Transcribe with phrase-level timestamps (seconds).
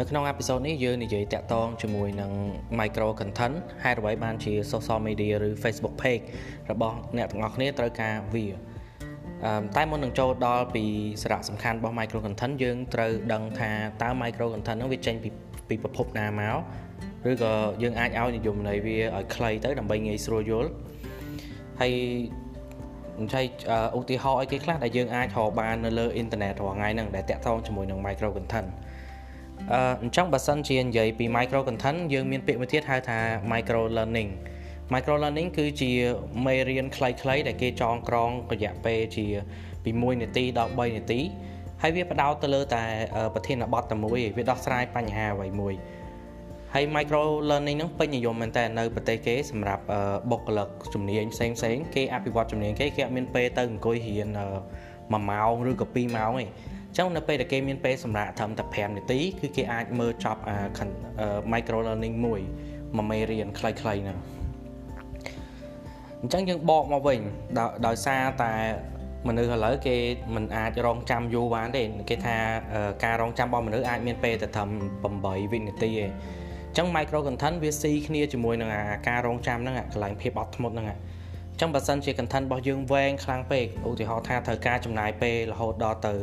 [0.00, 2.32] នៅក្នុងអេពីសូតនេះយើងនិយាយតាក់ទងជាមួយនឹង
[2.80, 6.24] micro content ហេតុអ្វីបានជា social media ឬ Facebook page
[6.70, 8.46] របស់អ្នកទាំងអស់គ្នាត្រូវការវា
[9.76, 10.84] តែមុននឹងចូលដល់ពី
[11.22, 13.70] សារៈសំខាន់របស់ micro content យើងត្រូវដឹងថា
[14.02, 15.30] តើ micro content ហ្នឹងវាចេញពី
[15.68, 16.56] ពីប្រភពណាមក
[17.30, 20.70] ឬក៏យើងអាចឲ្យនិយមន័យវាឲ្យខ្លីទៅដើម្បីងាយស្រួលយល់
[21.80, 21.92] ហើយ
[23.18, 23.44] អញ្ចឹង
[23.98, 28.68] ឧទាហរណ៍ឲ្យគេខ្លះដែលយើងអាចរកបាននៅលើអ៊ីនធឺណិតរាល់ថ្ងៃហ្នឹងដែលតាក់ទងជាមួយនឹង micro content
[29.74, 33.18] អឺអញ្ចឹងបើសិនជានិយាយពី micro content យើងមានពាក្យមួយទៀតហៅថា
[33.52, 34.30] micro learning
[34.92, 35.90] micro learning គឺជា
[36.46, 39.26] មេរៀនខ្លីៗដែលគេចងក្រងរយៈពេលជា
[39.84, 41.20] ពី1នាទីដល់3នាទី
[41.82, 42.82] ហើយវាផ្ដោតទៅលើតែ
[43.34, 45.74] ប្រធានបទតែមួយវាដោះស្រាយបញ្ហាអ្វីមួយ
[46.74, 49.84] ហើយ micro learning ហ្នឹងពេញនិយមមែនតើនៅប្រទេសគេសម្រាប់
[50.30, 54.28] បុគ្គលិកជំនាញផ្សេងផ្សេងគេអភិវឌ្ឍជំនាញគេគេអត់មានពេលទៅអង្គុយរៀន
[54.80, 56.46] 1ម៉ោងឬក៏2ម៉ោងទេ
[56.96, 60.56] ចឹងនៅពេលដែលគេមានពេលសម្រាប់ត្រឹមតែ5នាទីគឺគេអាចមើលចប់អា
[61.52, 62.40] micro learning មួយ
[62.96, 64.18] មួយមេរៀនខ្លីៗហ្នឹង
[66.22, 67.20] អញ្ចឹងយើងបកមកវិញ
[67.86, 68.52] ដោយសារតែ
[69.28, 69.96] មនុស្សឥឡូវគេ
[70.34, 72.36] មិនអាចរងចាំយូរបានទេគេថា
[73.04, 74.68] ការរងចាំរបស់មនុស្សអាចមានពេលតែត្រឹម
[75.10, 76.10] 8វិនាទីឯង
[76.76, 78.70] ចឹង micro content វាស៊ីគ្នាជាមួយនឹង
[79.08, 80.86] ការរងចាំហ្នឹងកន្លែងភាពអត់ធ្មត់ហ្នឹង
[81.60, 86.14] ចឹងបើសិនជា content របស់យើងវែងខ្លាំងពេកឧទាហរណ៍ថាត្រូវការចំណាយពេលរហូតដល់ទៅ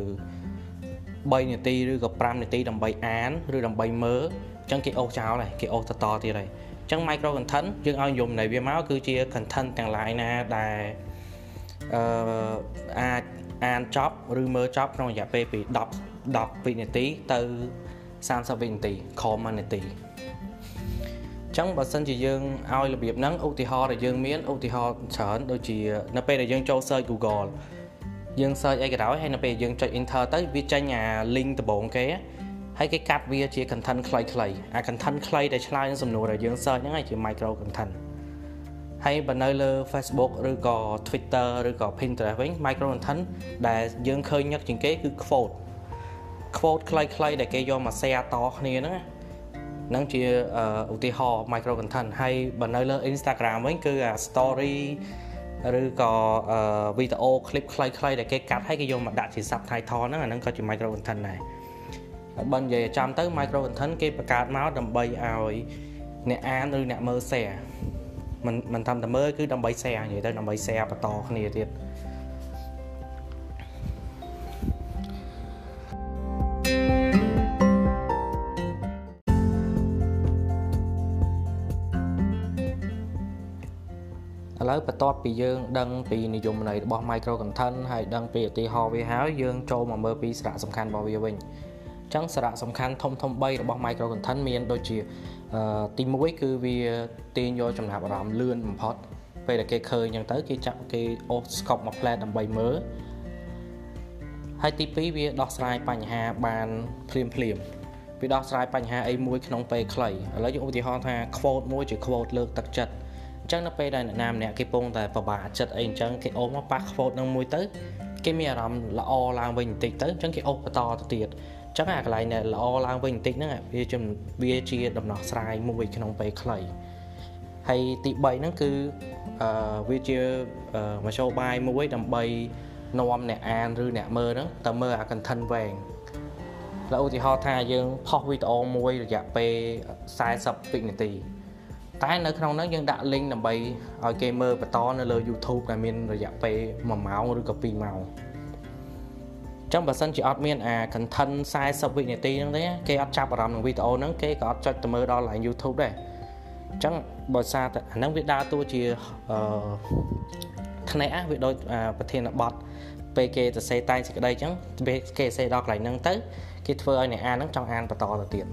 [1.32, 4.24] 3នាទីឬក៏5នាទីដើម្បីអានឬដើម្បីមើល
[4.64, 10.80] អញ្ចឹងគេអូសចោលហើយគេអូសតតទៀតហើយអញ្ចឹង micro content យើងឲ្យយំនៃវាមកគឺជា content ទាំង lain ណាដែល
[11.94, 12.04] អឺ
[13.02, 13.24] អាច
[13.66, 17.40] អានចប់ឬមើលចប់ក្នុងរយៈពេលពី10 10វិនាទីទៅ
[18.00, 19.82] 30វិនាទីខម1នាទី
[21.58, 22.42] ចឹងបើសិនជាយើង
[22.74, 25.80] ឲ្យរបៀបហ្នឹងឧទាហរណ៍ដែលយើងមានឧទាហរណ៍ច្រើនដូចជា
[26.16, 27.50] នៅពេលដែលយើងចូល search Google
[28.42, 31.04] យើង search អីក៏ដោយហើយនៅពេលយើងចុច enter ទៅវាចេញអា
[31.36, 32.06] link ដំបូងគេ
[32.80, 37.92] ហើយគេកាត់វាជា content ខ្លីៗអា content ខ្លីដែលឆ្លើយនឹងសំណួរដែលយើង search ហ្នឹងហើយជា micro content
[39.06, 43.22] ហើយបើនៅលើ Facebook ឬក៏ Twitter ឬក៏ Pinterest វិញ micro content
[43.68, 45.54] ដែលយើងឃើញញឹកជាងគេគឺ quote
[46.58, 48.96] quote ខ្លីៗដែលគេយកមក share តគ្នាហ្នឹង
[49.90, 50.24] ហ្នឹងជា
[50.94, 54.76] ឧទាហរណ៍ micro content ហើយបើនៅលើ Instagram វិញគឺអា story
[55.82, 56.14] ឬក៏
[56.98, 61.40] វីដេអូ clip ខ្លីៗដែលគេកាត់ហើយគេយកមកដាក់ជា subtitle ហ្នឹងអាហ្នឹងក៏ជា micro content ដែរ
[62.54, 65.56] បើនិយាយចាំទៅ micro content គេបង្កើតមកដើម្បីឲ្យ
[66.30, 67.56] អ្នកអានឬអ្នកមើល share
[68.46, 71.72] មិនមិនតាមតែមើលគឺដើម្បី share និយាយទៅដើម្បី share បន្តគ្នាទៀតឥ
[84.76, 94.98] ឡូវបន្ទាប់ពីយើងដឹងពីនិយមន័យរបស់ micro content ហើយដឹងពីឧទាហរណ៍វាហើយយើងចូលមកមើលពីសារៈសំខាន់របស់វាវិញអញ្ចឹងសារៈសំខាន់ធំធំ3របស់ micro content មានដូចជា
[95.98, 96.78] ទី1គឺវា
[97.38, 98.96] ទាញយកចំណាប់អារម្មណ៍លឿនបំផុត
[99.48, 102.76] ពេលដែលគេឃើញអញ្ចឹងទៅគេចាប់គេអូសស្កប់មកផ្លែដើម្បីមើល
[104.62, 106.68] ហើយទី2វាដោះស្រាយបញ្ហាបាន
[107.10, 107.58] ភ្លាមភ្លាម
[108.22, 110.14] វាដោះស្រាយបញ្ហាអីមួយក្នុងពេលខ្លីឥ
[110.44, 112.94] ឡូវយើងឧទាហរណ៍ថា quote មួយជា quote លើកទឹកចិត្ត
[113.46, 117.62] អញ្ចឹងនៅពេលដែលអ្នកណាម្នាក់គេពងតែប្របាកចិត្តអីអញ្ចឹងគេអូមកប៉ះ quote នឹងមួយទៅ
[118.26, 121.28] គេមានអារម្មណ៍ល្អឡើងវិញបន្តិចទៅអញ្ចឹងគេអូសបន្តទៅទៀត
[121.70, 123.98] អញ្ចឹងអាកន្លែងដែលល្អឡើងវិញបន្តិចហ្នឹងវាជា
[124.44, 126.58] វាជាដំណោះស្រាយមួយក្នុងពេលខ្លី
[127.70, 128.72] ហើយទី3ហ្នឹងគឺ
[129.42, 130.20] អឺវាជា
[131.06, 132.24] មធ្យោបាយមួយដើម្បី
[133.00, 135.74] នាំអ្នកអានឬអ្នកមើលហ្នឹងទៅមើលអា content វែង
[136.94, 139.54] លើឧទាហរណ៍ថាយើងផុសវីដេអូមួយរយៈពេល
[140.14, 141.12] 40វិនាទី
[142.04, 143.54] តែនៅក្នុងហ្នឹងយើងដាក់ link ដើម្បី
[144.06, 148.00] ឲ្យគេមើលបន្តនៅលើ YouTube ដែលមានរយៈពេល1ម៉ោងឬក៏2ម៉ោង
[149.74, 151.34] ចឹងបើសិនជាអត់មានអា content
[151.66, 155.94] 40វិនាទីហ្នឹងទេគេអត់ចាប់អារម្មណ៍នឹងវីដេអូហ្នឹងគេក៏អត់ចុចទៅមើលដល់ line YouTube ដែរ
[156.72, 156.94] អញ្ចឹង
[157.34, 158.82] បើសារតែអាហ្នឹងវាដើរតួជា
[159.32, 159.38] អឺ
[160.92, 161.54] ថ្នាក់វាដូច
[161.98, 162.54] ប្រធានបទ
[163.16, 164.54] ពេលគេទៅសេតែងសេចក្តីអញ្ចឹង
[164.88, 166.14] ពេលគេសេដល់កន្លែងហ្នឹងទៅ
[166.66, 168.46] គេធ្វើឲ្យអ្នកអានហ្នឹងចង់អានបន្តទៅទៀត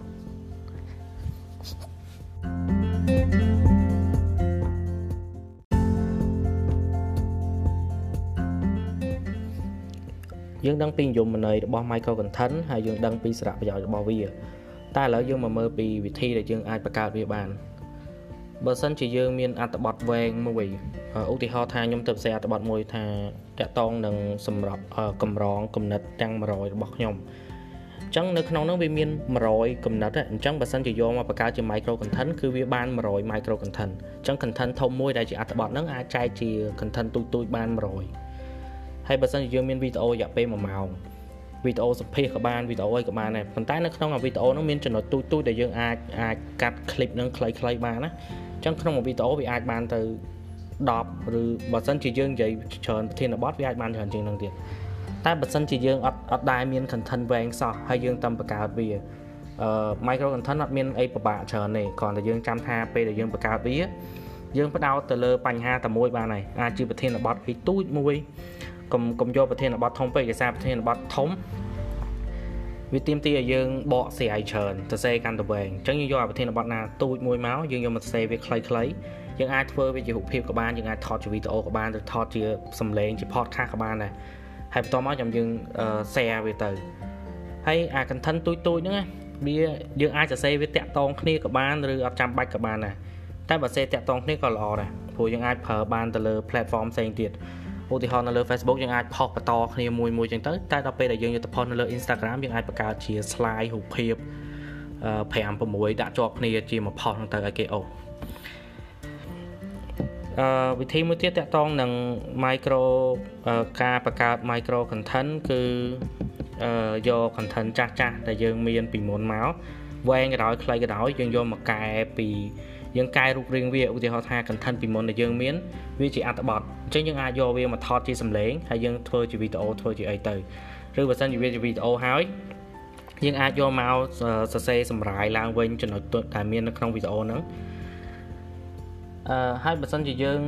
[10.65, 14.21] យើងដឹងពីនិយមន័យរបស់ micro content ហើយយើងដឹងពីសារៈប្រយោជន៍របស់វា
[14.97, 17.49] តែឥឡូវយើងមកមើលពីវិធីដែលយើងអាចបង្កើតវាបាន
[18.67, 20.67] បើសិនជាយើងមានអត្ថបទវែងមួយ
[21.33, 23.05] ឧទាហរណ៍ថាខ្ញុំទៅផ្សាយអត្ថបទមួយថា
[23.59, 24.17] តាក់តងនឹង
[24.47, 24.85] សម្រាប់
[25.23, 27.15] កម្រងគំនិតទាំង100របស់ខ្ញុំ
[28.01, 29.09] អញ្ចឹងនៅក្នុងនោះវាមាន
[29.47, 36.51] 100គំនិតអញ្ចឹងបើសិនជាយកមកបង្កើតជា micro content គឺវាបាន100 micro content អញ្ចឹង content ធំមួយដែលជាអត្ថបទហ្នឹងអាចចែកជា
[36.81, 38.22] content ទូចៗបាន100
[39.09, 40.89] ហើយបើសិនជាយើងមានវីដេអូរយៈពេល1ម៉ោង
[41.67, 48.11] វីដេអូសម្ភាសក៏បានវីដេអូអីក៏បានដែរប៉ុន្តែនៅក្នុងវីដេអូនោះមានចំណុចទូចទូចដែលយើងអាចអាចកាត់ clip នឹងខ្លីៗបានណា
[48.55, 50.01] អញ្ចឹងក្នុងវីដេអូវាអាចបានទៅ
[50.91, 52.51] 10ឬបើសិនជាយើងនិយាយ
[52.87, 54.53] ច្រើនប្រធានបទវាអាចបានច្រើនជាងនឹងទៀត
[55.25, 58.89] តែបើសិនជាយើងអត់អត់ដែលមាន content វែងសោះហើយយើងតាមបង្កើតវា
[59.63, 59.71] អឺ
[60.07, 63.77] micro content អត់មានអីពិបាកច្រើនទេគ្រាន់តែយើងចាំថាពេលដែលយើងបង្កើតវា
[64.59, 68.15] យើងផ្ដោតទៅលើបញ្ហាតែមួយបានហើយអាចជាប្រធានបទអីទូចមួយ
[68.93, 71.29] កុំកុំយកប្រធានបទធំពេកដោយសារប្រធានបទធំ
[72.95, 78.91] វាទាមទារឲ្យយើងបកស្រាយច្រើនសរសេរកាន់តែវែងអញ្ចឹងយើងយកអាប្រធានបទណាទូចមួយមកយើងយកមកសរសេរវាខ្លីៗ
[79.39, 82.43] យើងអាចធ្វើវាជារូបភាពក៏បានយើងអាចថតជាវីដេអូក៏បានឬថតជា
[82.81, 84.13] សំឡេងជា podcast ក៏បានដែរ
[84.75, 85.49] ហើយបន្ទាប់មកចាំយើង
[86.15, 86.71] share វាទៅ
[87.67, 88.97] ហើយអា content ទូចទូចហ្នឹង
[89.47, 89.55] វា
[90.01, 92.95] យើងអាចសរសេរវាតាក់តងគ្នាក៏បានឬអត់ចាំបាច់ក៏បានដែរ
[93.49, 97.31] តែបើសរសេរតាក់តងគ្នាក៏ល្អដែរព្រោះយើងអាចប្រើបានទៅលើ platform ផ្សេងទៀត
[97.95, 107.81] ឧទាហរណ៍នៅលើ Facebook យើងអាចផុសបន្តគ្នាមួយមួយចឹងទៅតែដល់ពេលដែលយើងយកទៅផុសនៅលើ Instagram យើងអាចបង្កើតជា slide រូបភាព5 6ដាក់ជាប់គ្នាជាមួយផុសហ្នឹងទៅឲ្យគេអូ
[110.41, 111.91] អឺវិធីមួយទៀតតកតងនឹង
[112.45, 112.85] micro
[113.83, 115.63] ការបង្កើត micro content គឺ
[116.65, 119.53] អឺយក content ចាស់ចាស់ដែលយើងមានពីមុនមក
[120.11, 121.83] វែងក៏ដោយខ្លីក៏ដោយយើងយកមកកែ
[122.19, 122.29] ពី
[122.97, 125.55] យើងកែរូបរាងវាឧទាហរណ៍ថា content ពីមុនដែលយើងមាន
[126.01, 130.35] វាជាអត្ថបទអញ្ចឹងយើងអាចយកវាមកថតជាសំឡេងហើយយើងធ្វើជាវីដេអូធ្វើជាអីទៅ
[131.01, 132.23] ឬបើសិនជាវាជាវីដេអូហើយ
[133.25, 133.95] យើងអាចយកមក
[134.53, 136.03] សរសេរសម្រាយឡើងវិញចំណុច
[136.35, 137.43] ដែលមាននៅក្នុងវីដេអូហ្នឹង
[139.31, 140.41] អឺហើយបើសិនជាយើង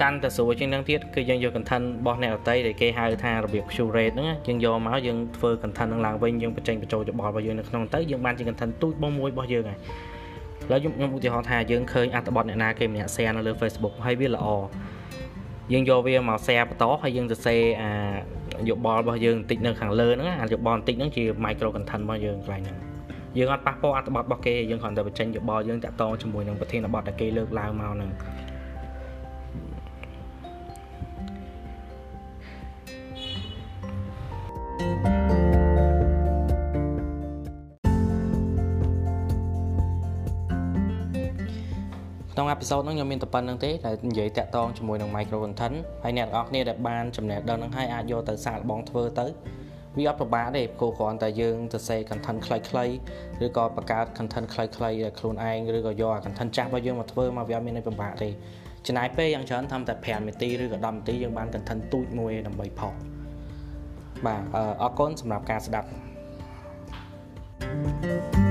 [0.00, 9.78] កាន់តែស្រួលជាងនឹងទៀតគឺយើងយក content របស់អ្នកដតីដែលគេហៅថារបៀប Q rate ហ្នឹងយើងយកមកយើងធ្វើ content ហ្នឹងឡើងវិញយើងបញ្ចេញបញ្ចូលយោបល់របស់យើងនៅក្នុងទៅយើងបានជា content ទូចបងមួយរបស់យើងហើយ
[10.70, 14.46] ឡើយខ្ញុំខ្ញុំឧទាហរណ៍ថាយើងឃើញអត្ថបទអ្នកណាគេម្នាក់ share នៅលើ Facebook ហើយវាល្អ
[15.72, 17.90] យើងយកវាមក share បន្តហើយយើងសរសេរអា
[18.68, 22.78] យោបល់របស់យើងបន្តិចនៅខាងលើហ្នឹងអាយោបល់បន្តិចហ្នឹងជា micro content របស់យើងកន្លែងហ្នឹង
[23.38, 28.10] យើងអត់ប៉ះពាល់អត្ថបទរបស់គេយើងគ្រាន់តែបញ្ចេញយោបល់យើងតាក់ទងជាមួយនឹងប្រធានបទដែលគេលើកឡើងមកហ្នឹង
[42.32, 49.26] ក្នុងអេពីសូតហ្នឹងខ្ញុំមានតែប៉ុណ្្នឹងទេដែលនិយាយតាក់ទងជាមួយនឹង micro content ហើយអ្នកទាំងអស់គ្នាដែលបានចំណេះដឹងហ្នឹងហើយអាចយកទៅសាកល្បងធ្វើទៅ
[49.98, 52.92] វាអត់ពិបាកទេព្រោះគ្រាន់តែយើងទៅសេ content ខ្លីៗ
[53.44, 58.28] ឬក៏បង្កើត content ខ្លីៗដែលខ្លួនឯងឬក៏យកអា content ចាស់របស់យើងមកធ្វើមកវាអត់មានអីពិបាកទេ
[58.86, 62.92] ចំណាយពេលយ៉ាងច្រើនតាមតែ5នាទីឬក៏10នាទីយើងបាន content ទូចមួយដើម្បីផុស
[64.26, 64.42] បាទ
[64.82, 65.88] អរគុណសម្រាប់ការស្ដាប់
[68.02, 68.41] thank you